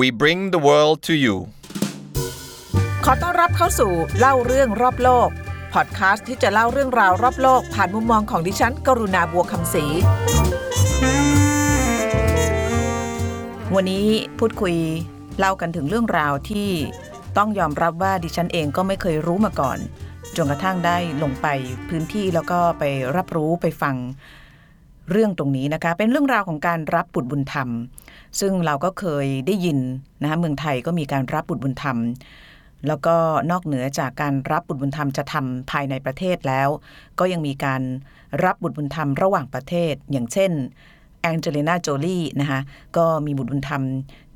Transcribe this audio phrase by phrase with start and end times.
[0.00, 1.36] We bring the world to you
[3.04, 5.28] ขอต้อนรับเข้าสู่เล่าเรื่องรอบโลก
[5.74, 9.84] พอดแคสต์ที่จะเล่าเรื่องราวรอบโลก ผ่านมุมมองของดิฉัน กรุณาบัวคำศรี
[13.74, 14.06] วันนี้
[14.38, 14.76] พูดคุย
[15.38, 16.68] เล่ากันถึงเรื่องราวที่
[17.38, 19.78] ต้องยอมรับว่าดิฉันเองก็ไม่เคยรู้มาก่อน
[20.36, 21.46] จนกระทั่งได้ลงไป
[21.88, 22.84] พื้นที่แล้วก็ไป
[23.16, 23.96] รับรู้ไปฟัง
[25.10, 27.68] เรื่องตรงนี้นะคะ เป็นเรื่องราวของการรับบุตรบุญธรรม
[28.40, 29.78] ซึ่งเราก็เคยได้ยิน
[30.22, 31.98] นะคะเมืองไทยก็มีการรับบุตรบุญธรรม
[32.86, 33.16] แล้วก็
[33.50, 36.68] นอกเหนือจากการรับบุตรบุญธรรมจะทำภายในประเทศแล้ว
[37.18, 37.82] ก็ยังมีการ
[38.44, 40.50] รับบุตรบุญธรรมระหว่างประเทศ อย่างเช่น
[41.22, 42.60] แองเจลิน่าโจลี่นะคะ
[42.96, 43.82] ก็มีบุตรบุญธรรม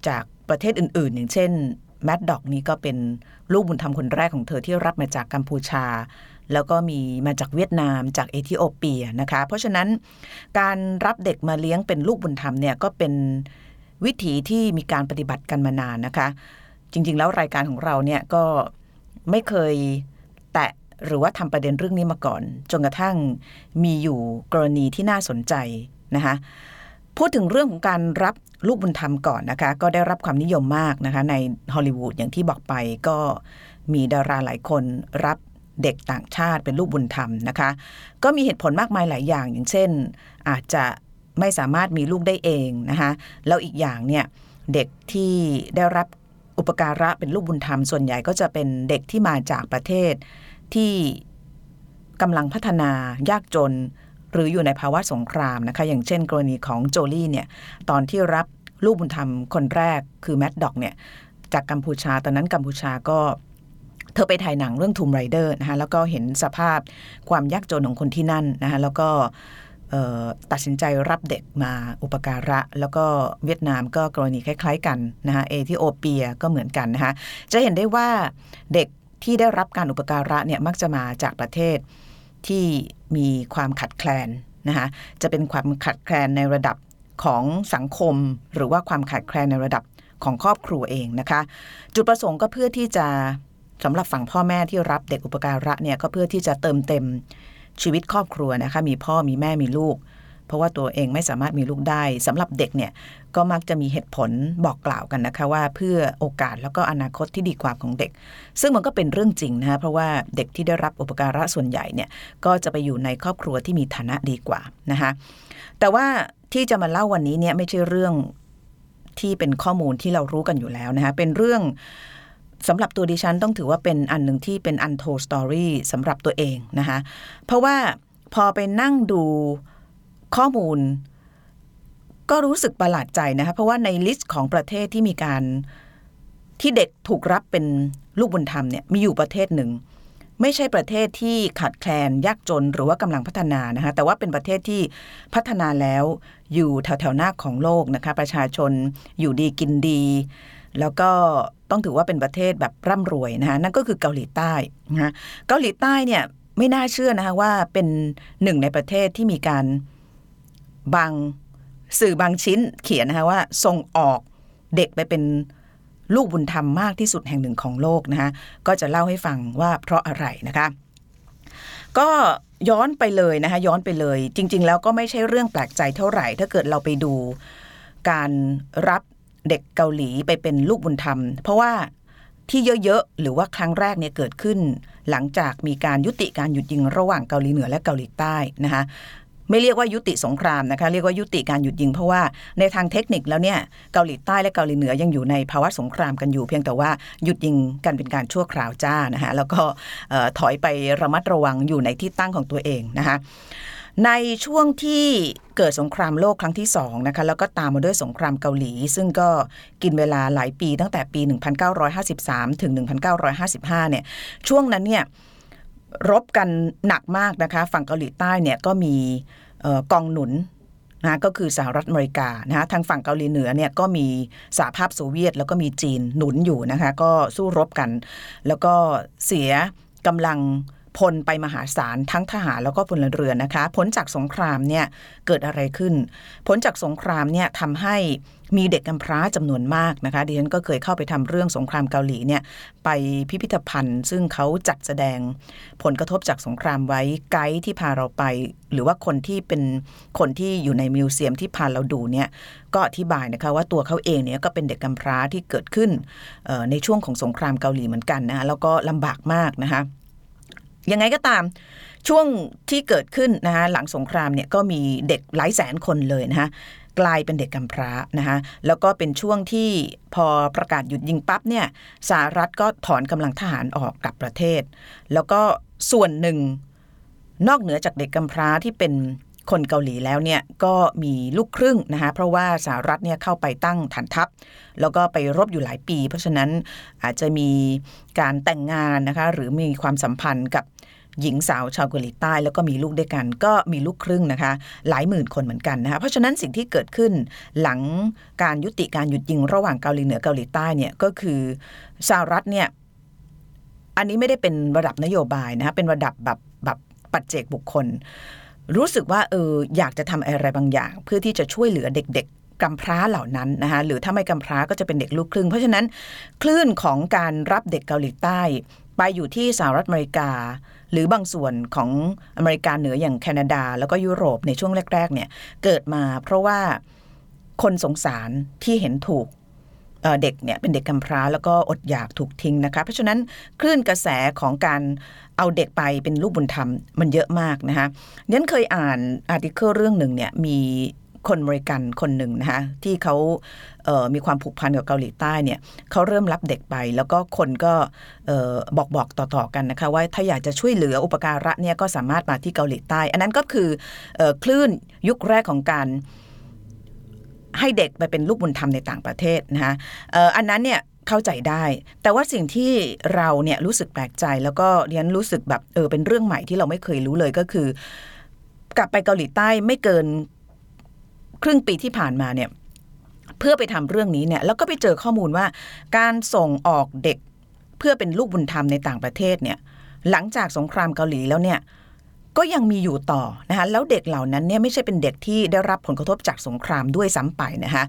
[0.08, 1.50] จากประเทศอื่น ๆ อย่างเช่น
[2.04, 2.96] แมดด็อกนี้ก็เป็น
[3.52, 5.84] ลูกบุญธรรมคนแรกของเธอที่รับมาจากกัมพูชา
[6.52, 9.88] แล้วก็มีมาจากเวียดนามจากเอธิโอเปียนะคะ เพราะฉะนั้น
[10.58, 13.12] การรับเด็กมาเลี้ยงเป็นลูกบุญธรรมเนี่ยก็เป็น
[14.04, 16.28] วิถีที่มีการปฏิบัติกันมานานนะคะ
[16.92, 18.44] จริง ๆ แล้วรายการของเราเนี่ยก็
[19.30, 19.74] ไม่เคย
[20.52, 20.70] แตะ
[21.06, 23.16] หรือว่าทำประเด็นเรื่องนี้มาก่อน จนกระทั่ง
[23.84, 24.18] มีอยู่
[24.52, 25.54] กรณีที่น่าสนใจ
[26.16, 26.34] นะคะ
[27.16, 28.34] พูดถึงเรื่องของการรับ
[28.66, 31.34] ลูกบุญธรรมก่อนนะคะ ก็ได้รับความนิยมมากนะคะ ใน
[31.74, 32.74] ฮอลลีวูดอย่างที่บอกไป
[33.08, 33.18] ก็
[33.92, 34.82] มีดาราหลายคน
[35.24, 35.38] รับ
[35.82, 37.70] เด็กต่างชาติเป็นลูกบุญธรรมนะคะ
[38.22, 39.90] ก็มีเหตุผลมากมายหลายอย่าง อย่างเช่น
[40.48, 40.84] อาจจะ
[41.40, 43.10] ไม่สามารถมีลูกได้เองนะคะ
[43.46, 44.24] แล้วอีกอย่างเนี่ย
[44.72, 45.32] เด็กที่
[45.76, 46.06] ได้รับ
[46.58, 50.14] อุปการะเป็นลูกบุญธรรมส่วนใหญ่ก็จะเป็นเด็กที่มาจากประเทศ
[50.74, 50.92] ที่
[52.22, 52.90] กำลังพัฒนา
[53.30, 53.72] ยากจน
[54.32, 57.46] หรืออยู่ในภาวะสงครามนะคะ อย่างเช่นกรณีของโจลี่เนี่ย
[57.90, 58.46] ตอนที่รับ
[58.84, 60.94] ลูกบุญธรรมคนแรกคือแมดด็อกเนี่ย
[61.52, 63.18] จากกัมพูชาตอนนั้นกัมพูชาก็
[64.14, 66.78] เธอไปถ่ายหนังเรื่อง Tomb Raider นะคะแล้วก็เห็นสภาพ
[67.30, 69.08] ความยากจนของคนที่นั่นนะคะแล้วก็
[70.52, 73.04] ตัดสินใจรับเด็กมาอุปการะ แล้วก็
[73.44, 77.12] เวียดนามก็กรณีคล้ายๆกันนะคะเอธิโอเปียก็เหมือนกันนะคะ
[77.52, 78.08] จะเห็นได้ว่า
[78.74, 78.88] เด็ก
[79.24, 81.78] ที่ได้รับการอุปการะเนี่ยมักจะมาจากประเทศ
[82.46, 82.64] ที่
[83.16, 84.28] มีความขัดแคลน
[84.68, 84.86] นะคะ
[85.22, 86.76] จะเป็นความขัดแคลนในระดับ
[87.24, 88.14] ของสังคม
[88.54, 89.82] หรือว่าความขัดแคลนในระดับ
[90.24, 91.40] ของครอบครัวเองนะคะ
[91.94, 93.06] จุดประสงค์ก็เพื่อที่จะ
[93.84, 97.04] สำหรับฝั่งพ่อแม่ที่รับเด็กอุปการะเนี่ยก็เพื่อที่จะเติมเต็ม
[97.82, 99.96] ชีวิตครอบครัวนะคะมีพ่อมีแม่มีลูก
[100.46, 102.90] เพราะว่าตัวเองไม่สามารถมีลูกได้สำหรับเด็กเนี่ย
[103.36, 104.30] ก็มักจะมีเหตุผล
[104.64, 108.10] บอกกล่าวกันนะคะว่าเพื่อโอกาสแล้วก็อนาคตที่ดีกว่าของเด็ก
[108.60, 112.08] ซึ่งมันก็เป็นเรื่องจริงนะคะเพราะว่าเด็กที่ได้รับอุปการะส่วนใหญ่เนี่ย
[112.44, 114.60] ก็จะไปอยู่ในครอบครัวที่มีฐานะดีกว่า
[114.90, 115.10] นะคะ
[115.78, 116.06] แต่ว่า
[116.52, 118.14] ที่จะมาเล่าวันนี้เนี่ยไม่ใช่เรื่อง
[119.20, 121.62] ที่เป็นข้อมูลที่เรารู้กันอยู่แล้วนะคะเป็นเรื่อง
[122.68, 126.98] สำหรับตัวดิฉันต้องถือว่าเป็นอันหนึ่งที่เป็น untold story สำหรับตัวเองนะคะ
[127.46, 127.76] เพราะว่า
[128.34, 129.22] พอไปนั่งดู
[130.36, 130.78] ข้อมูล
[132.30, 135.42] ก็รู้สึกประหลาดใจนะคะเพราะว่าใน list ของประเทศที่มีการ
[136.60, 137.64] ที่เด็กถูกรับเป็น
[138.18, 139.70] ลูกบุญธรรมเนี่ยมีอยู่ประเทศหนึ่ง
[140.40, 144.82] ไม่ใช่ประเทศที่ขาดแคลนยากจนหรือว่ากำลังพัฒนานะคะแต่ว่าเป็นประเทศที่
[145.34, 146.04] พัฒนาแล้ว
[146.54, 148.72] อยู่แถวแถวหน้าของโลกนะคะประชาชน
[149.20, 150.02] อยู่ดีกินดี
[150.80, 151.10] แล้วก็
[151.70, 154.52] ต้องถือว่าเป็นประเทศแบบร่ำรวยนะคะนั่นก็คือเกาหลีใต้
[154.94, 155.12] นะ
[155.48, 156.22] เกาหลีใต้เนี่ย
[156.58, 157.86] ไม่น่าเชื่อนะคะว่าเป็น
[158.42, 159.64] หนึ่งในประเทศที่มีการ
[160.94, 161.12] บาง
[162.00, 164.20] สื่อบางชิ้นเขียนนะคะว่าส่งออก
[164.76, 165.22] เด็กไปเป็น
[166.14, 168.30] ลูกบุญธรรมมากที่สุดแห่งหนึ่งของโลกนะคะ
[168.66, 170.66] ก็จะเล่าให้ฟังว่าเพราะอะไรนะคะ
[171.98, 172.08] ก็
[172.68, 177.14] ย้อนไปเลยนะคะย้อนไปเลย จริง ๆ แล้วก็ไม่ใช่เรื่องแปลกใจเท่าไหร่ ถ้าเกิดเราไปดู
[178.10, 178.30] การ
[178.88, 179.02] รับ
[179.48, 181.72] เด็กเกาหลีไปเป็นลูกบุญธรรม เพราะว่า
[182.50, 184.58] ที่เยอะๆ หรือว่าครั้งแรกเนี่ยเกิดขึ้น
[185.10, 188.82] หลังจากมีการยุติการหยุดยิงระหว่างเกาหลีเหนือและเกาหลีใต้นะคะ
[189.50, 192.22] ไม่เรียกว่ายุติสงครามนะคะเรียกว่ายุติการหยุดยิงเพราะว่า
[192.58, 193.58] ในทางเทคนิคแล้วเนี่ย
[193.92, 196.90] เกาหลีใต้และเกาหลีเหนือยังอยู่ในภาวะสงครามกันอยู่ เพียงแต่ว่า
[197.24, 199.60] หยุดยิงกันเป็นการชั่วคราวจ้านะคะแล้วก็
[200.38, 200.66] ถอยไป
[201.00, 203.16] ระมัดระวังอยู่ในที่ตั้งของตัวเองนะคะ
[204.04, 204.10] ใน
[204.44, 205.06] ช่วงที่
[205.56, 209.28] เกิดสงครามโลกครั้งที่สองนะคะแล้วก็ตามมาด้วยสงครามเกาหลี ซึ่งก็
[209.82, 211.20] กินเวลาหลายปีตั้งแต่ปี
[211.86, 212.72] 1953 ถึง
[213.30, 214.04] 1955 เนี่ย
[214.48, 215.04] ช่วงนั้นเนี่ย
[216.10, 216.48] รบกัน
[216.86, 218.94] หนักมากนะคะฝั่งเกาหลีใต้เนี่ยก็มี
[219.92, 220.30] กองหนุน
[221.04, 224.06] นะก็คือสหรัฐอเมริกานะทางฝั่งเกาหลีเหนือเนี่ยก็มี
[224.58, 227.90] สหภาพโซเวียต แล้วก็มีจีนหนุนอยู่นะคะก็สู้รบกัน
[228.46, 228.74] แล้วก็
[229.26, 229.50] เสีย
[230.06, 230.38] กำลัง
[230.98, 234.84] พลไปมหาศาลทั้งทหารแล้วก็พลเรือนนะคะ ผลจากสงครามเนี่ย
[235.26, 235.94] เกิดอะไรขึ้น
[236.46, 237.96] ผลจากสงครามเนี่ยทำให้
[238.56, 242.42] มีเด็กกำพร้าจำนวนมากนะคะดิฉันก็เคยเข้าไปทำเรื่องสงครามเกาหลีเนี่ย
[242.84, 242.88] ไป
[243.30, 245.18] พิพิธภัณฑ์ ซึ่งเขาจัดแสดง
[245.82, 247.02] ผลกระทบจากสงครามไว้
[247.32, 248.22] ไกด์ที่พาเราไป
[248.72, 249.62] หรือว่าคนที่เป็น
[250.18, 252.28] คนที่อยู่ในมิวเซียมที่พาเราดูเนี่ย
[252.74, 255.90] ก็อธิบายนะคะว่าตัวเขาเองเนี่ยก็เป็นเด็กกำพร้าที่เกิดขึ้น
[256.70, 259.82] ในช่วงของสงครามเกาหลีเหมือนกันนะแล้วก็ลำบากมากนะคะ
[260.90, 261.42] ยังไงก็ตาม
[262.08, 262.26] ช่วง
[262.70, 266.48] ที่เกิดขึ้นนะคะหลังสงครามเนี่ยก็มีเด็กหลายแสนคนเลยนะคะ
[267.00, 268.36] กลายเป็นเด็กกำพร้านะคะ
[268.66, 269.70] แล้วก็เป็นช่วงที่
[270.14, 271.66] พอประกาศหยุดยิงปั๊บเนี่ย
[272.10, 274.62] สหรัฐก็ถอนกำลังทหารออกกลับประเทศ
[275.12, 275.40] แล้วก็
[275.92, 276.38] ส่วนหนึ่ง
[277.48, 278.92] นอกเหนือจากเด็กกำพร้าที่เป็น
[279.50, 284.28] คนเกาหลีแล้วเนี่ยก็มีลูกครึ่งนะคะเพราะว่าสหรัฐเนี่ยเข้าไปตั้งฐานทัพ
[284.80, 286.50] แล้วก็ไปรบอยู่หลายปี เพราะฉะนั้น
[287.02, 287.50] อาจจะมี
[288.20, 290.64] การแต่งงานนะคะหรือมีความสัมพันธ์กับ
[291.22, 294.52] หญิงสาวชาวเกาหลีใต้แล้วก็มีลูกด้วยกัน ก็มีลูกครึ่งนะคะ
[294.88, 297.12] หลายหมื่นคนเหมือนกันนะคะเพราะฉะนั้นสิ่งที่เกิดขึ้น
[297.60, 297.80] หลัง
[298.42, 301.40] การยุติการหยุดยิงระหว่างเกาหลีเหนือเกาหลีใต้เนี่ยก็คือ
[302.08, 302.66] สหรัฐเนี่ย
[303.96, 306.78] อันนี้ไม่ได้เป็นระดับนโยบายนะคะเป็นระดับแบบแบบ
[307.12, 307.86] ปัจเจกบุคคล
[308.76, 315.84] รู้สึกว่าเอออยากจะทำอะไรบางอย่าง เพื่อที่จะช่วยเหลือเด็กๆกำพร้าเหล่านั้นนะคะหรือถ้าไม่กำพร้าก็จะเป็นเด็กลูกครึ่ง เพราะฉะนั้น
[316.42, 318.40] คลื่นของการรับเด็กเกาหลีใต้
[318.96, 320.30] ไปอยู่ที่สหรัฐอเมริกา
[320.92, 321.90] หรือบางส่วนของ
[322.38, 325.28] อเมริกาเหนืออย่างแคนาดา แล้วก็ยุโรปในช่วงแรก ๆ เนี่ย
[325.64, 326.58] เกิดมาเพราะว่า
[327.62, 328.30] คนสงสาร
[328.64, 329.26] ที่เห็นถูก
[330.22, 333.18] เด็กเนี่ยเป็นเด็กกำพร้าแล้วก็อดอยากถูกทิ้งนะคะ เพราะฉะนั้น
[333.60, 334.08] คลื่นกระแส
[334.40, 334.82] ของการ
[335.38, 336.70] เอาเด็กไปเป็นลูกบุญธรรม
[337.00, 337.86] มันเยอะมากนะคะ
[338.30, 338.98] นั้นเคยอ่าน
[339.30, 340.58] article เรื่องหนึ่งเนี่ยมี
[341.28, 345.58] คนอเมริกันคนหนึ่งนะคะที่เขามีความผูกพันกับเกาหลีใต้เนี่ย
[345.92, 347.74] เขาเริ่มรับเด็กไป แล้วก็คนก็
[348.76, 353.68] บอกบอกต่อๆกันนะคะว่าถ้าอยากจะช่วยเหลืออุปการะเนี่ยก็สามารถมาที่เกาหลีใต้ อันนั้นก็คือ
[354.44, 354.70] คลื่น
[355.08, 355.88] ยุคแรกของการ
[357.60, 359.74] ให้เด็กไปเป็นลูกบุญธรรมในต่างประเทศนะคะ
[360.36, 361.64] อันนั้นเนี่ยเข้าใจได้
[362.02, 362.72] แต่ว่าสิ่งที่
[363.14, 367.66] เราเนี่ยรู้สึกแปลกใจแล้วก็เรียนรู้สึกแบบเออเป็นเรื่องใหม่ที่เราไม่เคยรู้เลยก็คือ
[368.76, 370.06] กลับไปเกาหลีใต้ไม่เกิน
[371.42, 372.48] ครึ่งปีที่ผ่านมาเนี่ย
[373.38, 375.46] เพื่อไปทำเรื่องนี้เนี่ยแล้วก็ไปเจอข้อมูลว่า
[375.96, 377.18] การส่งออกเด็ก
[377.78, 379.58] เพื่อเป็นลูกบุญธรรมในต่างประเทศเนี่ย
[380.10, 381.58] หลังจากสงครามเกาหลีแล้วเนี่ย
[382.36, 387.84] ก็ยังมีอยู่ต่อนะคะแล้วเด็กเหล่านั้นเนี่ยไม่ใช่เป็นเด็กที่ได้รับผลกระทบจากสงครามด้วยซ้ำไปนะคะ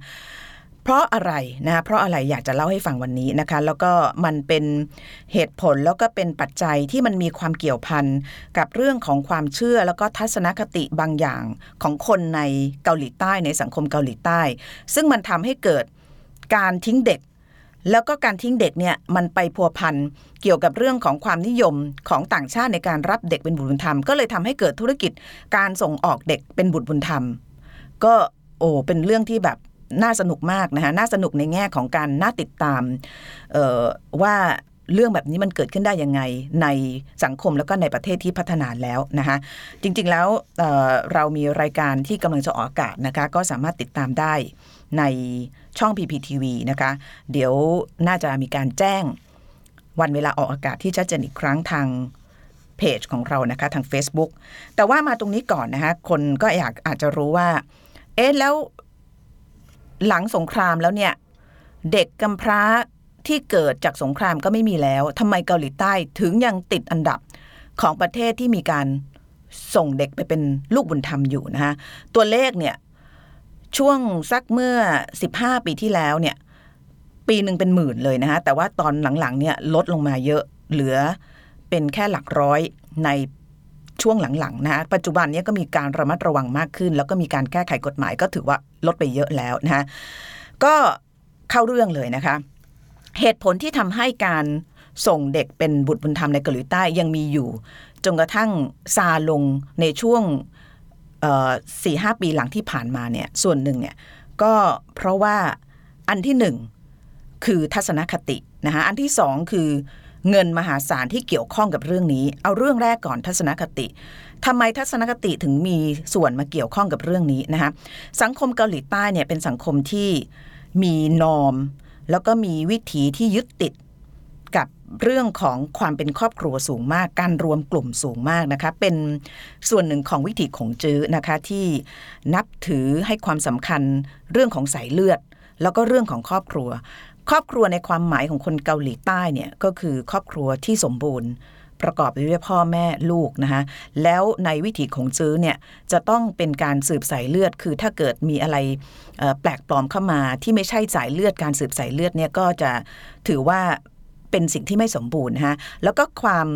[0.84, 1.34] เพราะอะไร
[1.66, 3.92] นะคะเพราะอะไรอยากจะเล่าให้ฟังวันนี้นะคะ แล้วก็
[4.26, 4.64] มันเป็น
[5.34, 8.06] เหตุผลแล้วก็เป็นปัจจัยที่มันมีความเกี่ยวพัน
[8.58, 11.44] กับเรื่องของความเชื่อแล้วก็ทัศนคติบางอย่าง
[11.84, 12.42] ของคนใน
[12.84, 14.42] เกาหลีใต้ในสังคมเกาหลีใต้
[14.94, 15.86] ซึ่งมันทำให้เกิด
[16.56, 17.20] การทิ้งเด็ก
[17.92, 19.96] แล้วก็การทิ้งเด็กเนี่ยมันไปพัวพัน
[20.42, 21.76] เกี่ยวกับเรื่องของความนิยม
[22.10, 25.12] ของต่างชาติในการรับเด็กเป็นบุตรบุญธรรม ก็เลยทำให้เกิดธุรกิจ
[25.56, 27.24] การส่งออกเด็กเป็นบุตรบุญธรรม
[28.04, 28.14] ก็
[28.60, 29.58] โอ้เป็นเรื่องที่แบบ
[30.04, 32.82] น่าสนุกมากนะคะน่าสนุกในแง่ของการน่าติดตาม
[34.22, 34.36] ว่า
[34.94, 36.22] เรื่องแบบนี้มันเกิดขึ้นได้ยังไง
[36.62, 36.68] ใน
[37.24, 39.38] สังคมแล้วก็ในประเทศที่พัฒนาแล้วนะคะ
[39.82, 44.34] จริงๆแล้วเเรามีรายการที่กำลังจะออกอากาศนะคะก็สามารถติดตามได้
[44.98, 45.04] ใน
[45.80, 46.92] ช่อง PPTV นะคะ
[47.32, 47.54] เดี๋ยว
[48.08, 49.04] น่าจะมีการแจ้ง
[50.00, 51.88] วันเวลาออกอากาศที่ชัดเจนอีกครั้งทาง
[52.78, 54.32] เพจของเรานะคะทาง Facebook
[54.76, 57.50] แต่ว่ามาตรงนี้ก่อนนะคะคนก็อยากอาจจะรู้ว่า
[58.16, 58.54] เอ๊ะแล้ว
[60.08, 61.14] หลังสงครามแล้วเนี่ย
[61.92, 62.62] เด็กกำพร้า
[63.28, 67.20] ที่เกิดจากสงครามก็ไม่มีแล้วทำไมเกาหลีใต้ถึงยังติดอันดับ
[67.82, 68.88] ของประเทศที่มีการ
[69.76, 70.42] ส่งเด็กไปเป็น
[70.76, 71.74] ลูกบุญธรรมอยู่นะคะ
[72.16, 72.76] ตัวเลขเนี่ย
[73.78, 74.00] ช่วง
[74.32, 74.78] สักเมื่อ
[75.22, 76.36] 15 ปีที่แล้วเนี่ย
[77.28, 80.98] ปีหนึ่งเป็นหมื่นเลยนะคะแต่ว่าตอนหลังๆเนี่ยลดลงมาเยอะเหลือ
[81.70, 82.62] เป็นแค่หลักร้อย
[83.06, 83.10] ใน
[84.02, 89.84] ช่วงหลังๆนะปัจจุบันนี้ก็มีการระมัดระวังมากขึ้น แล้วก็มีการแก้ไขกฎหมายก็ถือว่าลดไปเยอะแล้วนะคะ
[90.64, 90.76] ก็
[91.52, 92.36] เข้าเรื่องเลยนะคะ
[93.20, 94.46] เหตุผลที่ทำให้การ
[95.08, 97.50] ส่งเด็กเป็นบุตรบุญธรรมในเกาหลีใต้ยังมีอยู่
[98.06, 98.50] จนกระทั่ง
[98.96, 99.44] ซาลง
[99.82, 100.24] ในช่วง
[101.84, 103.96] สี่ห้าปีหลังที่ผ่านมาเนี่ยส่วนหนึ่งเนี่ย
[104.42, 104.54] ก็
[104.96, 105.38] เพราะว่า
[106.10, 106.56] อันที่หนึ่ง
[107.46, 109.70] คือทัศนคตินะคะอันที่สองคือ
[110.30, 113.88] เงินมหาศาลที่เกี่ยวข้องกับเรื่องนี้ เอาเรื่องแรกก่อนทัศนคติ
[114.46, 115.78] ทำไมทัศนคติถึงมี
[116.14, 117.70] ส่วนมาเกี่ยวข้องกับเรื่องนี้นะคะ
[118.22, 120.10] สังคมเกาหลีใต้เนี่ยเป็นสังคมที่
[120.84, 121.56] มีนอม
[122.12, 123.74] แล้วก็มีวิถีที่ยึดติด
[125.02, 128.96] เรื่องของความเป็นครอบครัวสูงมาก การรวมกลุ่มสูงมากนะคะ เป็น
[129.70, 131.66] ส่วนหนึ่งของวิถีของจื้อนะคะที่
[132.34, 133.82] นับถือให้ความสำคัญ
[134.32, 135.20] เรื่องของสายเลือด
[135.62, 136.70] แล้วก็เรื่องของครอบครัว
[137.30, 141.30] ครอบครัวในความหมายของคนเกาหลีใต้เนี่ยก็คือครอบครัวที่สมบูรณ์
[141.82, 143.62] ประกอบไปด้วยพ่อแม่ลูกนะคะ
[144.04, 145.58] แล้วในวิถีของจื้อเนี่ย
[145.92, 148.58] จะต้องเป็นการสืบสายเลือด คือถ้าเกิดมีอะไร
[149.42, 152.72] แปลกปลอมเข้ามาที่ไม่ใช่สายเลือดการสืบสายเลือดเนี่ยก็จะ
[153.28, 153.62] ถือว่า
[154.38, 156.48] เป็นสิ่งที่ไม่สมบูรณ์นะคะแล้วก็ความ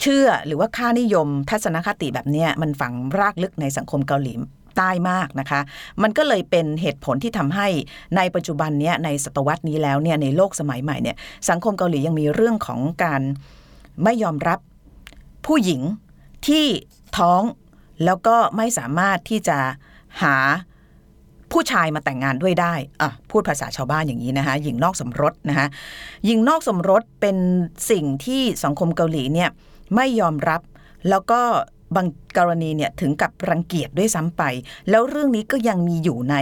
[0.00, 4.32] เชื่อหรือว่าค่านิยมทัศนคติแบบนี้มันฝังรากลึกในสังคมเกาหลี
[4.76, 5.60] ใต้มากนะคะ
[6.02, 7.68] มันก็เลยเป็นเหตุผลที่ทำให้
[8.16, 11.16] ในปัจจุบันเนี้ยในศตวรรษนี้แล้วเนี่ยในโลกสมัยใหม่เนี่ย
[11.50, 13.22] สังคมเกาหลียังมีเรื่องของการ
[14.04, 14.58] ไม่ยอมรับ
[15.46, 15.80] ผู้หญิง
[16.46, 16.66] ที่
[17.18, 17.42] ท้อง
[18.04, 19.58] แล้วก็ไม่สามารถที่จะ
[20.22, 20.36] หา
[21.52, 25.66] ผู้ชายมาแต่งงานด้วยได้อะพูดภาษาชาวบ้านอย่างนี้นะคะหญิงนอกสมรสนะคะ
[26.26, 27.36] หญิงนอกสมรสเป็น
[27.90, 29.50] สิ่งที่สังคมเกาหลีเนี่ย
[29.94, 30.60] ไม่ยอมรับ
[31.08, 31.40] แล้วก็
[31.96, 32.06] บาง
[32.38, 34.42] กรณีเนี่ยถึงกับรังเกียจด้วยซ้ำไป
[34.90, 36.36] แล้วเรื่องนี้ก็ยังมีอยู่ใน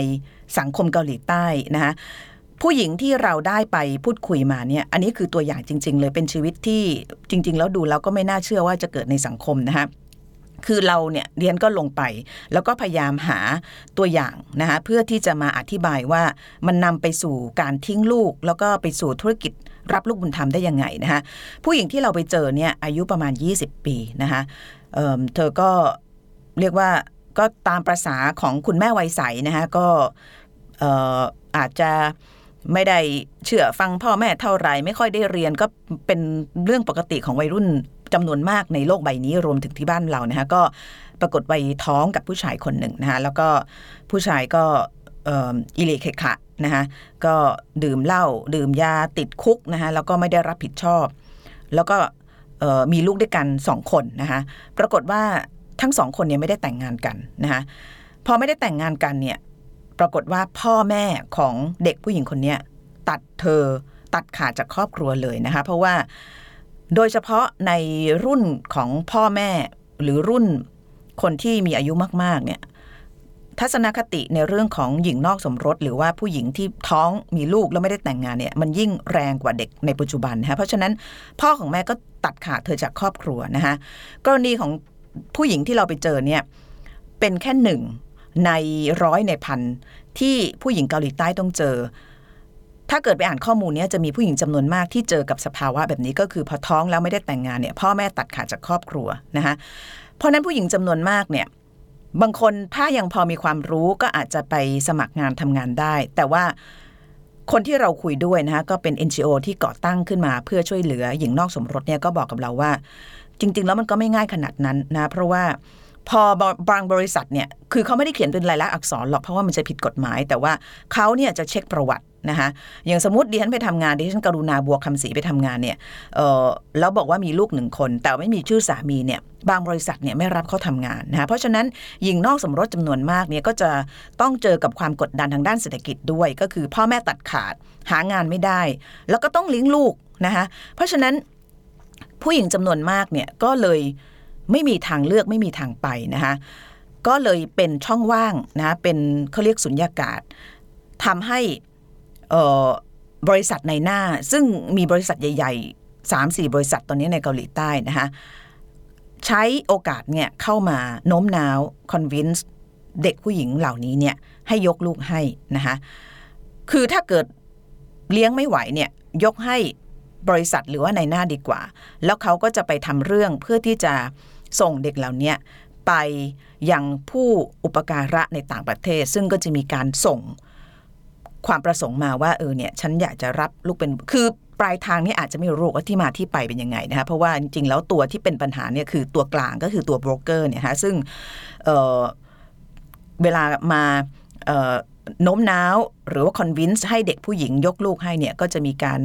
[0.59, 1.93] สังคมเกาหลีใต้นะคะ
[2.62, 6.83] ผู้หญิงที่เราได้ไปพูดคุยมาเนี่ยอันนี้คือตัวอย่างจริง ๆ เลยเป็นชีวิตที่
[7.31, 9.87] จริง ๆ แล้วดูแล้วก็ไม่น่าเชื่อว่าจะเกิดในสังคมนะคะ
[10.67, 12.02] คือเราเนี่ยเรียนก็ลงไป
[12.52, 13.38] แล้วก็พยายามหา
[13.99, 16.23] ตัวอย่างนะคะเพื่อที่จะมาอธิบายว่า
[16.67, 19.52] มันนำไปสู่การทิ้งลูก แล้วก็ไปสู่ธุรกิจ
[19.93, 21.21] รับลูกบุญธรรมได้ยังไงนะคะ
[21.64, 24.40] ผู้หญิงที่เราไปเจอเนี่ยอายุประมาณ 20 ปีนะคะ
[24.95, 25.71] เเธอก็
[26.61, 26.90] เรียกว่า
[27.38, 29.87] ก็ตามประษาของคุณแม่วัยใสนะคะก็
[30.79, 31.21] เอ่อ
[31.57, 31.90] อาจจะ
[32.73, 32.99] ไม่ได้
[33.47, 35.67] เชื่อฟังพ่อแม่เท่าไหร่ไม่ค่อยได้เรียนก็
[36.07, 36.21] เป็น
[36.64, 37.67] เรื่องปกติของวัยรุ่น
[38.14, 40.62] จำนวนมากในโลกใบนี้รวมถึงที่บ้านเรานะคะก็
[41.21, 43.49] ปรากฏวัยท้องกับผู้ชายคนหนึ่งนะคะแล้วก็
[44.11, 44.64] ผู้ชายก็
[45.26, 46.83] อิเลเคขะนะคะ
[47.25, 47.35] ก็
[47.85, 48.25] ดื่มเหล้า
[48.55, 51.07] ดื่มยาติดคุกนะคะแล้วก็ไม่ได้รับผิดชอบ
[51.75, 51.97] แล้วก็
[52.93, 54.40] มีลูกด้วยกันสองคนนะคะ
[54.79, 55.23] ปรากฏว่า
[55.81, 57.61] ทั้งสองคนเนี่ยไม่ได้แต่งงานกันนะคะ
[58.26, 59.38] พอไม่ได้แต่งงานกันเนี่ย
[59.99, 61.05] ปรากฏว่าพ่อแม่
[61.37, 62.55] ของเด็กผู้หญิงคนนี้
[63.09, 63.62] ตัดเธอ
[64.14, 65.95] ตัดขาดจากครอบครัวเลยนะคะเพราะว่า
[66.94, 67.73] โดยเฉพาะใน
[68.25, 68.42] รุ่น
[68.75, 69.50] ของพ่อแม่
[70.02, 70.47] หรือรุ่น
[71.23, 71.92] คนที่มีอายุ
[72.23, 72.61] มาก ๆ เนี่ย
[73.61, 80.92] ทัศนคติในเรื่องของหญิงนอกสมรส หรือว่าผู้หญิงที่ท้องมีลูกแล้วไม่ได้แต่งงานเนี่ย มันยิ่งแรงกว่าเด็กในปัจจุบันนะคะเพราะฉะนั้น
[81.40, 81.94] พ่อของแม่ก็
[82.25, 83.75] ตัดขาดเธอจากครอบครัวนะคะ
[84.26, 84.70] กรณีของ
[85.37, 86.42] ผู้หญิงที่เราไปเจอเนี่ย
[87.20, 87.80] เป็นแค่หนึ่ง
[88.47, 88.50] ใน
[89.02, 89.61] ร้อยในพัน
[90.18, 91.76] ที่ผู้หญิงเกาหลีใต้ต้องเจอ
[92.90, 99.54] ถ้าเกิดไปอ่านข้อมูลเนี้ยจะมีผู้หญิงจำนวนมากที่เจอกับสภาวะแบบนี้ก็คือพอท้องแล้วไม่ได้แต่งงานเนี่ยพ่อแม่ตัดขาดจากครอบครัวนะคะ
[100.16, 101.47] เพราะนั้นผู้หญิงจำนวนมากเนี่ย
[102.23, 104.54] บางคนถ้ายังพอมีความรู้ก็อาจจะไป
[104.88, 106.44] สมัครงานทำงานได้ แต่ว่า
[107.52, 112.73] คนที่เราคุยด้วยนะคะก็เป็น NGO ที่ก่อตั้งขึ้นมาเพื่อช่วยเหลือหญิงนอกสมรสเนี่ยก็บอกกับเราว่า
[113.40, 115.42] จริง ๆ แล้วมันก็ไม่ง่ายขนาดนั้นนะ เพราะว่า
[116.09, 116.23] พอ
[116.71, 120.52] บางบริษัทเนี่ยคือเขาไม่ได้เขียนเป็นลายลักษณ์อักษรหรอกเพราะว่ามันจะผิดกฎหมาย แต่ว่า
[120.92, 122.49] เขาเนี่ยจะเช็คประวัตินะคะ
[122.87, 125.76] อย่างสมมติดิฉันไปทำงานดิฉันกรุณาบัวคำศรีไปทำงานเนี่ย
[126.16, 126.47] เออ
[126.78, 131.66] แล้วบอกว่ามีลูกหนึ่งคน แต่ไม่มีชื่อสามีเนี่ยบางบริษัทเนี่ยไม่รับเขาทำงานนะคะเพราะฉะนั้น
[132.04, 133.71] หญิงนอกสมรสจำนวนมากเนี่ยก็จะ
[134.21, 137.54] ต้องเจอกับความกดดันทางด้านเศรษฐกิจด้วย ก็คือพ่อแม่ตัดขาด
[137.90, 138.61] หางานไม่ได้
[139.11, 139.95] แล้วก็ต้องเลี้ยงลูก
[140.26, 140.45] นะคะ
[140.76, 141.14] เพราะฉะนั้น
[142.23, 143.80] ผู้หญิงจำนวนมากเนี่ยก็เลย
[144.52, 146.35] ไม่มีทางเลือกไม่มีทางไปนะคะ
[147.07, 148.99] ก็เลยเป็นช่องว่างนะเป็น
[149.33, 150.21] เขาเรียกสุญญากาศ
[151.04, 151.40] ทำให้
[153.28, 154.00] บริษัทในหน้า
[154.33, 154.45] ซึ่ง
[154.76, 158.07] มีบริษัทใหญ่ๆ3-4บริษัทตอนนี้ในเกาหลีใต้นะคะ
[159.26, 161.59] ใช้โอกาสเนี่ยเข้ามาโน้มน้าว
[161.92, 162.40] convince
[163.02, 164.16] เด็กผู้หญิงเหล่านี้เนี่ย
[164.49, 165.21] ให้ยกลูกให้
[165.57, 165.75] นะคะ
[166.71, 167.26] คือถ้าเกิด
[168.12, 168.90] เลี้ยงไม่ไหวเนี่ย
[169.25, 169.59] ยกให้
[170.28, 171.61] บริษัทหรือว่าในหน้าดีกว่า
[172.04, 173.95] แล้วเขาก็จะไปทำเรื่องเพื่อที่จะ
[174.61, 175.33] ส่งเด็กเหล่านี้
[175.87, 175.92] ไป
[176.71, 177.28] ยังผู้
[177.64, 180.21] อุปการะในต่างประเทศ ซึ่งก็จะมีการส่ง
[181.47, 184.26] ความประสงค์มาว่าเออเนี่ยฉันอยากจะรับลูกเป็นคือ
[184.61, 190.95] ปลายทางนี่อาจจะไม่รู้ว่าที่มาที่ไปเป็นยังไงนะคะเพราะว่าจริงๆแล้วตัวที่เป็นปัญหาเนี่ยคือตัวกลางก็คือตัวโบรกเกอร์เนี่ยฮะซึ่ง
[191.64, 193.42] เเวลา
[193.73, 193.83] มา
[195.23, 195.76] โน้มน้าว
[196.09, 199.00] หรือว่าคอนวินส์ให้เด็กผู้หญิงยกลูกให้เนี่ยก็จะมีการ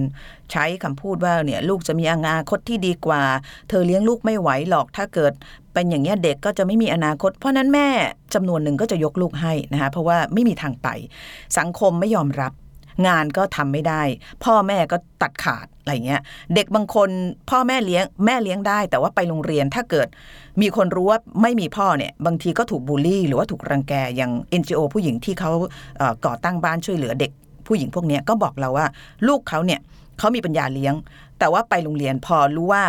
[0.52, 3.24] ใช้คำพูดว่าเนี่ยลูกจะมีอนาคตที่ดีกว่า
[3.70, 5.34] เธอเลี้ยงลูกไม่ไหวหรอกถ้าเกิด
[5.74, 7.88] เป็นอย่างเงี้เด็กก็จะไม่มีอนาคต เพราะนั้นแม่
[8.34, 10.88] จำนวนหนึ่งก็จะยกลูกให้นะคะเพราะว่าไม่มีทางไป
[11.58, 12.54] สังคมไม่ยอมรับ
[13.08, 14.02] งานก็ทำไม่ได้
[14.44, 16.22] พ่อแม่ก็ตัดขาด อะไรเงี้ย
[16.56, 17.10] เด็กบางคน
[17.50, 20.08] พ่อแม่เลี้ยงแม่เลี้ยงได้ แต่ว่าไปโรงเรียนถ้าเกิด
[20.62, 25.52] มีคนรู้ว่าไม่มีพ่อเนี่ยบางทีก็ถูกบูลลี่ หรือว่าถูกรังแกอย่าง NGO ผู้หญิงที่เขา
[26.26, 27.32] ก่อตั้งบ้านช่วยเหลือเด็ก
[27.68, 28.88] ผู้หญิงพวกนี้ก็บอกเราว่า
[29.28, 29.80] ลูกเขาเนี่ย
[30.20, 30.94] เขามีปัญญาเลี้ยง
[31.40, 32.84] แต่ว่าไปโรงเรียนพอรู้ว่า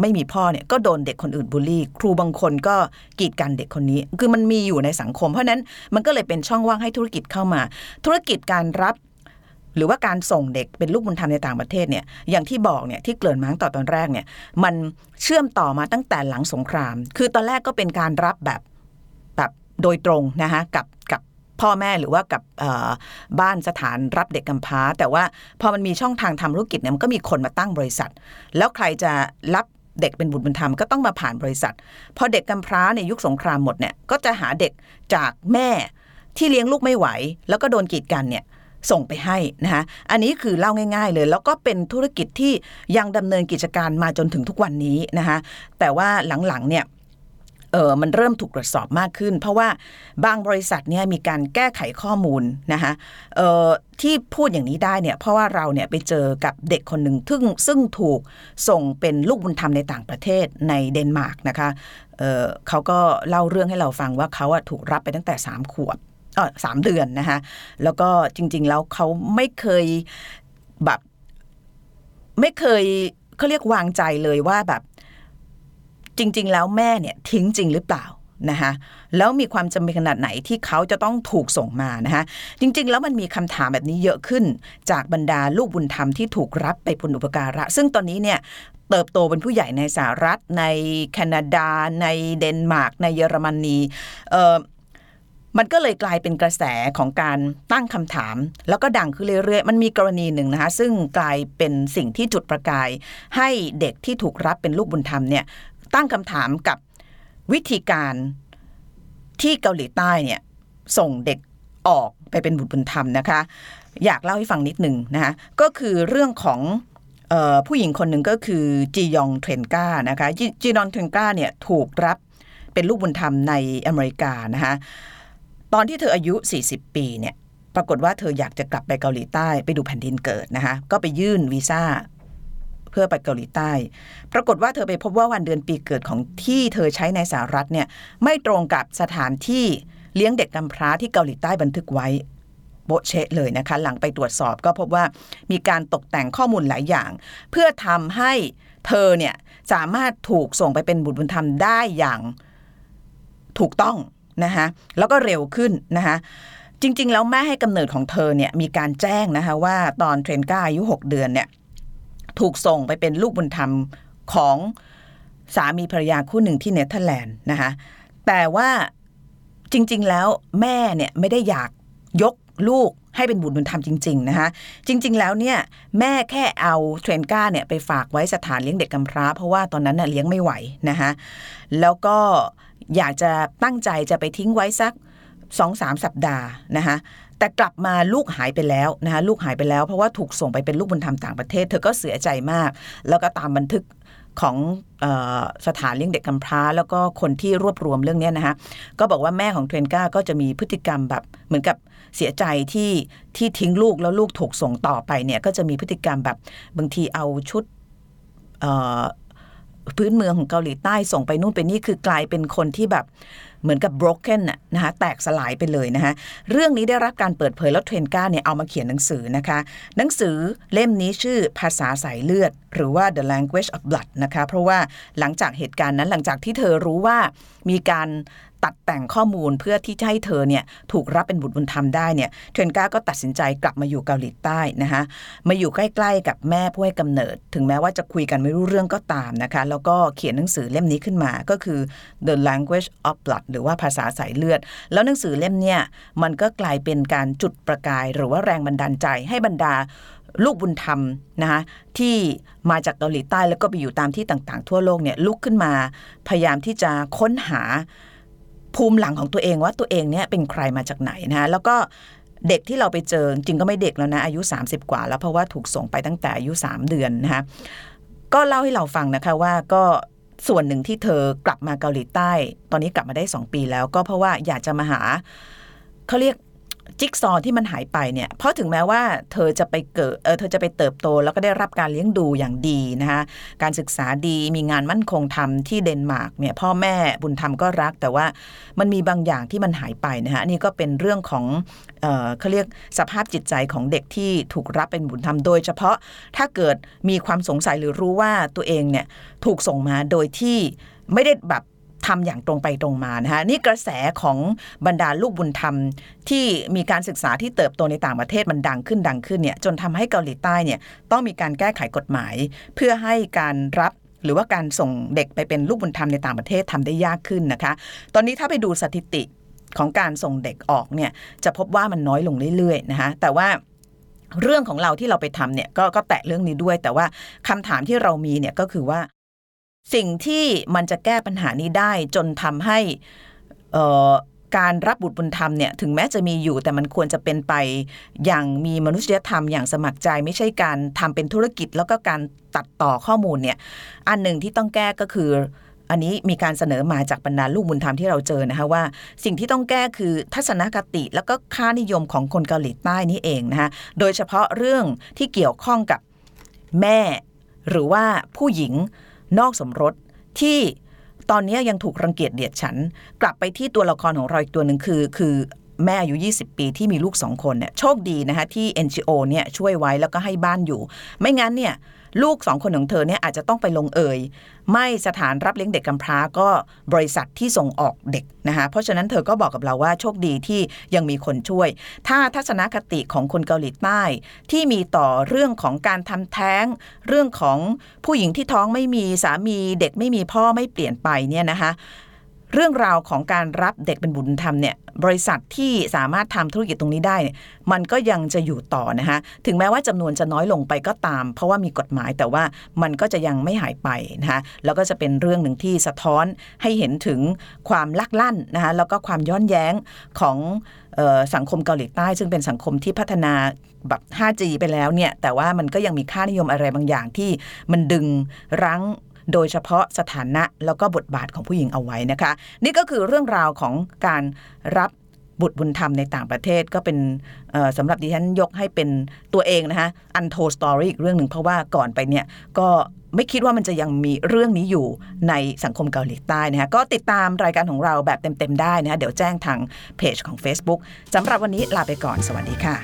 [0.00, 2.76] ไม่มีพ่อเนี่ยก็โดนเด็กคนอื่นบูลลี่ ครูบางคนก็
[3.18, 5.60] กีดกันเด็กคนนี้ คือมันมีอยู่ในสังคม เพราะนั้น
[5.94, 7.60] มันก็เลยเป็นช่องว่างให้ธุรกิจเข้ามา
[8.04, 8.94] ธุรกิจการรับ
[9.76, 14.26] หรือว่าการส่งเด็กเป็นลูกบุญธรรมในต่างประเทศเนี่ยอย่างที่บอกเนี่ยที่เกริ่นมาตั้งแต่ตอนแรกเนี่ย
[14.64, 14.74] มัน
[15.22, 18.60] เชื่อมต่อมาตั้งแต่หลังสงคราม คือตอนแรกก็เป็นการรับแบบ
[19.36, 19.50] แบบ
[19.82, 21.20] โดยตรงนะคะกับกับ
[21.60, 22.42] พ่อแม่หรือว่ากับ
[23.40, 25.22] บ้านสถานรับเด็กกำพร้า แต่ว่า
[25.60, 28.10] พอมันมีช่องทางทำธุรกิจเนี่ยมันก็มีคนมาตั้งบริษัท
[28.56, 29.12] แล้วใครจะ
[29.54, 29.66] รับ
[30.00, 31.74] เด็กเป็นบุตรบุญธรรมก็ต้องมาผ่านบริษัท
[32.16, 34.72] พอเด็กกำพร้าในยุคสงครามหมดเนี่ยก็จะหาเด็ก
[35.14, 35.68] จากแม่
[36.36, 37.06] ที่เลี้ยงลูกไม่ไหว
[37.48, 38.44] แล้วก็โดนกีดกันเนี่ย
[38.90, 42.52] ส่งไปให้นะคะอันนี้คือเล่าง่าย ๆ เลย แล้วก็เป็นธุรกิจที่
[42.96, 45.38] ยังดำเนินกิจการมาจนถึงทุกวันนี้นะคะ
[45.78, 46.08] แต่ว่า
[46.48, 46.86] หลังๆเนี่ย
[47.74, 49.68] เออมันเริ่มถูกตรวจสอบมากขึ้น เพราะว่า
[50.24, 52.92] บางบริษัทเนี่ยมีการแก้ไขข้อมูลนะคะ
[53.36, 53.68] เออ
[54.00, 58.20] ที่พูดอย่างนี้ได้เนี่ยเพราะว่าเราเนี่ยไปเจอกับเด็กคนหนึ่งซึ่งซึ่งถูก
[58.68, 61.68] ส่งเป็นลูกบุญธรรมในต่างประเทศในเดนมาร์กนะคะ
[62.18, 62.98] เออเขาก็
[63.28, 65.98] เล่าเรื่องให้เราฟังว่าเขาอะถูกรับไปตั้งแต่สามขวบ
[66.34, 67.38] เออสามเดือนนะคะ
[67.82, 69.86] แล้วก็จริง ๆ แล้วเขาไม่เคย
[70.84, 71.00] แบบ
[72.40, 72.84] ไม่เคย
[73.36, 74.82] เขาเรียกวางใจเลยว่าแบบ
[76.18, 78.04] จริง ๆ แล้วแม่เนี่ยทิ้งจริงหรือเปล่า
[78.50, 78.72] นะคะ
[79.16, 82.22] แล้วมีความจำเป็นขนาดไหนที่เขาจะต้องถูกส่งมานะคะ
[82.60, 84.44] จริง ๆ แล้วมันมีคำถามแบบนี้เยอะขึ้น
[84.90, 88.38] จากบรรดาลูกบุญธรรมที่ถูกรับไปปุณอุปการะ ซึ่งตอนนี้เนี่ย
[88.90, 90.64] เติบโตเป็นผู้ใหญ่ในสหรัฐใน
[91.12, 91.68] แคนาดา
[92.02, 92.06] ใน
[92.40, 93.78] เดนมาร์กในเยอรมนี
[94.30, 94.56] เอ่อ
[95.58, 96.62] มันก็เลยกลายเป็นกระแส
[96.98, 97.38] ของการ
[97.72, 98.36] ตั้งคำถาม
[98.68, 102.88] แล้วก็ดังขึ้นเรื่อยๆ มันมีกรณีหนึ่งนะคะ ซึ่งกลายเป็นสิ่งที่จุดประกาย
[103.36, 103.48] ให้
[103.80, 105.44] เด็กที่ถูกรับเป็นลูกบุญธรรมเนี่ย
[105.94, 106.78] ตั้งคำถามกับ
[107.52, 108.14] วิธีการ
[109.42, 110.40] ที่เกาหลีใต้เนี่ย
[110.98, 111.38] ส่งเด็ก
[111.88, 113.40] ออกไปเป็นบุตรบุญธรรมนะคะ
[114.04, 116.60] อยากเล่าให้ฟังนิดหนึ่งนะคะก็คือเรื่องของ
[117.32, 120.28] ออผู้หญิงคนหนึ่งก็คือจียองเทรนกานะคะ
[120.62, 122.18] จียองเทรนกาเนี่ยถูกรับ
[122.74, 123.54] เป็นลูกบุญธรรมใน
[123.86, 124.74] อเมริกานะคะ
[125.74, 126.34] ตอนที่เธออายุ
[126.66, 127.34] 40 ปีเนี่ย
[127.74, 131.82] ปรากฏว่าเธออยากจะกลับไปเกาหลีใต้ไปดูแผ่นดินเกิดนะคะก็ไปยื่นวีซ่า
[132.90, 133.70] เพื่อไปเกาหลีใต้
[134.32, 137.86] ปรากฏว่าเธอไปพบว่าวันเดือนปีเกิดของที่เธอใช้ในสหรัฐเนี่ย
[138.24, 139.66] ไม่ตรงกับสถานที่
[140.16, 142.08] เลี้ยงเด็กกำพร้าที่เกาหลีใต้บันทึกไว้
[142.86, 145.04] โบเชะเลยนะคะ หลังไปตรวจสอบก็พบว่า
[145.50, 147.10] มีการตกแต่งข้อมูลหลายอย่าง
[147.50, 148.32] เพื่อทำให้
[148.86, 149.34] เธอเนี่ย
[149.72, 152.20] สามารถถูกส่งไปเป็นบุตรบุญธรรมได้อย่าง
[153.58, 153.96] ถูกต้อง
[154.44, 154.66] นะคะ
[154.98, 156.16] แล้วก็เร็วขึ้นนะคะ
[156.82, 161.48] จริง ๆ แล้วแม่ให้กำเนิดของเธอเนี่ยมีการแจ้งนะคะว่าตอนเทรนก้าอายุ 6 เดือนเนี่ย
[162.38, 163.70] ถูกส่งไปเป็นลูกบุญธรรม
[164.34, 164.56] ของ
[165.56, 167.70] สามีภรรยาคู่หนึ่งที่เนเธอร์แลนด์นะคะ
[168.26, 168.68] แต่ว่า
[169.72, 170.28] จริง ๆ แล้ว
[170.60, 171.70] แม่เนี่ยไม่ได้อยาก
[172.22, 172.34] ยก
[172.68, 174.48] ลูกให้เป็นบุตรบุญธรรมจริง ๆ นะคะ
[174.86, 175.58] จริง ๆ แล้วเนี่ย
[175.98, 180.52] แม่แค่เอาเทรนก้าเนี่ยไปฝากไว้สถานเลี้ยงเด็กกำพร้า เพราะว่าตอนนั้นน่ะเลี้ยงไม่ไหว
[180.88, 181.10] นะคะ
[181.80, 182.18] แล้วก็
[182.96, 183.30] อยากจะ
[183.64, 184.92] ตั้งใจจะไปทิ้งไว้สัก
[185.58, 186.96] สองสามสัปดาห์นะคะ
[187.38, 192.70] แต่กลับมาลูกหายไปแล้วนะคะลูกหายไปแล้วเพราะว่าถูกส่งไปเป็นลูกบุญธรรมต่างประเทศ เธอก็เสียใจมาก
[193.08, 193.84] แล้วก็ตามบันทึก
[194.40, 194.56] ของ
[195.04, 195.06] อ
[195.40, 198.54] อสถานเลี้ยงเด็กกำพร้า แล้วก็คนที่รวบรวมเรื่องนี้นะคะ
[198.98, 201.76] ก็บอกว่าแม่ของเทรนก้าก็จะมีพฤติกรรมแบบเหมือนกับ
[202.16, 202.90] เสียใจที่
[203.36, 206.36] ที่ทิ้งลูกแล้วลูกถูกส่งต่อไปเนี่ยก็จะมีพฤติกรรมแบบ
[206.76, 207.64] บางทีเอาชุด
[209.98, 213.04] พื้นเมืองของเกาหลีใต้ส่งไปนู่นไปนี่คือกลายเป็นคนที่แบบ
[213.62, 216.12] เหมือนกับ broken น่ะนะคะแตกสลายไปเลยนะคะ
[216.50, 219.58] เรื่องนี้ได้รับการเปิดเผยแล้วเทรนก้าเนี่ยเอามาเขียนหนังสือนะคะ
[219.96, 220.36] หนังสือ
[220.72, 224.78] เล่มนี้ชื่อภาษาสายเลือด หรือว่า The Language of Blood นะคะเพราะว่า
[225.18, 227.18] หลังจากเหตุการณ์นั้นหลังจากที่เธอรู้ว่า
[227.70, 228.08] มีการ
[228.64, 235.02] ตัดแต่งข้อมูลเพื่อที่จะให้เธอเนี่ยถูกรับเป็นบุตรบุญธรรมได้เนี่ยเทรนก้าก็ตัดสินใจกลับมาอยู่เกาหลีใต้นะคะ
[235.48, 241.80] มาอยู่ใกล้ๆกับแม่ผู้ให้กำเนิด ถึงแม้ว่าจะคุยกันไม่รู้เรื่องก็ตามนะคะแล้วก็เขียนหนังสือเล่มนี้ขึ้นมาก็คือ
[242.26, 244.60] The Language of Blood หรือว่าภาษาสายเลือด
[244.92, 245.80] แล้วหนังสือเล่มเนี่ย
[246.22, 249.74] มันก็กลายเป็นการจุดประกาย หรือว่าแรงบันดาลใจให้บรรดา
[250.44, 251.00] ลูกบุญธรรม
[251.42, 251.60] นะคะ
[251.98, 252.16] ที่
[252.70, 255.72] มาจากเกาหลีใต้แล้วก็ไปอยู่ตามที่ต่างๆ ทั่วโลกเนี่ยลุกขึ้นมา
[256.28, 257.62] พยายามที่จะค้นหา
[258.76, 261.76] ภูมิหลังของตัวเองว่าตัวเองเนี่ยเป็นใครมาจากไหนนะแล้วก็
[262.48, 267.42] เด็กที่เราไปเจอจริงก็ไม่เด็กแล้วนะ อายุ 30 กว่าแล้วเพราะว่าถูกส่งไปตั้งแต่อายุ 3 เดือนนะคะ
[268.34, 269.82] ก็เล่าให้เราฟังนะคะว่าก็
[270.48, 272.30] ส่วนหนึ่งที่เธอกลับมาเกาหลีใต้
[272.70, 275.00] ตอนนี้กลับมาได้ 2 ปีแล้วก็เพราะว่าอยากจะมาหา
[276.08, 276.36] เขาเรียก
[277.00, 279.02] จิ๊กซอที่มันหายไปเนี่ย เพราะถึงแม้ว่า
[279.32, 283.22] เธอจะไปเกิดเออเธอจะไปเติบโต แล้วก็ได้รับการเลี้ยงดูอย่างดีนะคะ
[283.62, 288.26] การศึกษาดีมีงานมั่นคงทำที่เดนมาร์กเนี่ยพ่อแม่บุญธรรมก็รัก แต่ว่า
[288.78, 291.44] มันมีบางอย่างที่มันหายไปนะคะนี่ก็เป็นเรื่องของ
[292.02, 292.66] เออเขาเรียก
[292.98, 295.96] สภาพจิตใจของเด็กที่ถูกรับเป็นบุญธรรมโดยเฉพาะ
[296.36, 296.76] ถ้าเกิด
[297.08, 299.06] มีความสงสัยหรือรู้ว่าตัวเองเนี่ย
[299.44, 300.58] ถูกส่งมาโดยที่
[301.14, 301.62] ไม่ได้แบบ
[302.06, 303.88] ทำอย่างตรงไปตรงมานะคะนี่กระแส
[304.22, 304.38] ของ
[304.86, 305.74] บรรดาลูกบุญธรรม
[306.28, 306.44] ที่
[306.76, 310.78] มีการศึกษาที่เติบโตในต่างประเทศมันดังขึ้นดังขึ้นเนี่ยจนทำให้เกาหลีใต้เนี่ย
[311.10, 312.34] ต้องมีการแก้ไขกฎหมาย
[312.74, 313.92] เพื่อให้การรับ
[314.24, 317.72] หรือว่าการส่งเด็กไปเป็นลูกบุญธรรมในต่างประเทศทำได้ยากขึ้นนะคะ
[318.14, 319.22] ตอนนี้ถ้าไปดูสถิติ
[319.78, 321.10] ของการส่งเด็กออกเนี่ย
[321.44, 323.48] จะพบว่ามันน้อยลงเรื่อยๆนะคะแต่ว่า
[324.42, 327.06] เรื่องของเราที่เราไปทำเนี่ยกก็แตะเรื่องนี้ด้วย แต่ว่า
[327.48, 329.00] คำถามที่เรามีเนี่ยก็คือว่า
[329.94, 332.78] สิ่งที่มันจะแก้ปัญหานี้ได้จนทำให้
[334.56, 337.54] การรับบุตรบุญธรรมเนี่ยถึงแม้จะมีอยู่แต่มันควรจะเป็นไป
[338.26, 342.20] อย่างมีมนุษยธรรมอย่างสมัครใจ ไม่ใช่การทำเป็นธุรกิจแล้วก็การ
[342.56, 343.56] ตัดต่อข้อมูลเนี่ย
[344.08, 345.30] อันหนึ่งที่ต้องแก้ก็คือ
[345.90, 348.82] อันนี้มีการเสนอมาจากบรรดาลูกบุญธรรมที่เราเจอนะคะว่า
[349.24, 353.68] สิ่งที่ต้องแก้คือทัศนคติแล้วก็ค่านิยมของคนเกาหลีใต้นี่เองนะคะ
[353.98, 354.84] โดยเฉพาะเรื่อง
[355.18, 356.00] ที่เกี่ยวข้องกับ
[356.80, 357.00] แม่
[357.70, 358.04] หรือว่า
[358.36, 358.74] ผู้หญิง
[359.38, 359.94] นอกสมรส
[360.40, 360.58] ที่
[361.30, 362.76] ตอนนี้ยังถูกรังเกียจเดียดฉัน
[363.22, 365.34] กลับไปที่ตัวละครของเราอีกตัวหนึ่งคือ คือ
[365.84, 370.80] แม่อายุ 20 ปีที่มีลูกสองคนเนี่ยโชคดีนะคะที่ NGO เนี่ยช่วยไว้แล้วก็ให้บ้านอยู่
[371.20, 371.74] ไม่งั้นเนี่ย
[372.22, 374.18] ลูกสองคนของเธอเนี่ยอาจจะต้องไปลงเอย
[374.72, 376.48] ไม่สถานรับเลี้ยงเด็กกำพร้าก็
[376.92, 380.60] บริษัทที่ส่งออกเด็กนะคะเพราะฉะนั้นเธอก็บอกกับเราว่าโชคดีที่
[380.94, 381.68] ยังมีคนช่วย
[382.08, 384.02] ถ้าทัศนคติของคนเกาหลีใต้
[384.50, 386.64] ที่มีต่อเรื่องของการทำแท้ง
[387.08, 387.58] เรื่องของ
[388.04, 391.70] ผู้หญิงที่ท้องไม่มีสามีเด็กไม่มีพ่อไม่เปลี่ยนไปเนี่ยนะคะ
[392.54, 397.16] เรื่องราวของการรับเด็กเป็นบุญธรรมเนี่ยบริษัทที่สามารถทำธุรกิจตรงนี้ได้
[397.72, 402.44] มันก็ยังจะอยู่ต่อนะคะถึงแม้ว่าจำนวนจะน้อยลงไปก็ตาม เพราะว่ามีกฎหมายแต่ว่า
[402.82, 403.88] มันก็จะยังไม่หายไป
[404.22, 406.24] นะคะแล้วก็จะเป็นเรื่องหนึ่งที่สะท้อน
[406.62, 407.20] ให้เห็นถึง
[407.68, 409.74] ความลักลั่นนะคะแล้วก็ความย้อนแย้ง
[410.20, 410.36] ของ
[410.98, 413.32] ออสังคมเกาหลีใต้ ซึ่งเป็นสังคมที่พัฒนา
[413.88, 417.30] แบบ 5G ไปแล้วเนี่ยแต่ว่ามันก็ยังมีค่านิยมอะไรบางอย่างที่
[417.72, 418.06] มันดึง
[418.64, 418.82] รั้ง
[419.32, 422.32] โดยเฉพาะสถานะแล้วก็บทบาทของผู้หญิงเอาไว้นะคะ
[422.64, 423.74] นี่ก็คือเรื่องราวของ
[424.06, 424.22] การ
[424.78, 424.90] รับ
[425.40, 426.98] บุตรบุญธรรมในต่างประเทศก็เป็น
[427.78, 428.88] สำหรับดิฉันยกให้เป็น
[429.34, 432.24] ตัวเองนะคะอันโทสตอรี่อีกเรื่องหนึ่งเพราะว่าก่อนไปเนี่ย
[432.58, 432.68] ก็
[433.16, 434.86] ไม่คิดว่ามันจะยังมีเรื่องนี้อยู่
[435.28, 439.58] ในสังคมเกาหลีใต้นะคะก็ติดตามรายการของเราแบบเต็มๆได้นะคะเดี๋ยวแจ้งทาง
[439.96, 440.80] เพจของ Facebook
[441.14, 442.76] สำหรับวันนี้ลาไปก่อนสวัสดีค่ะ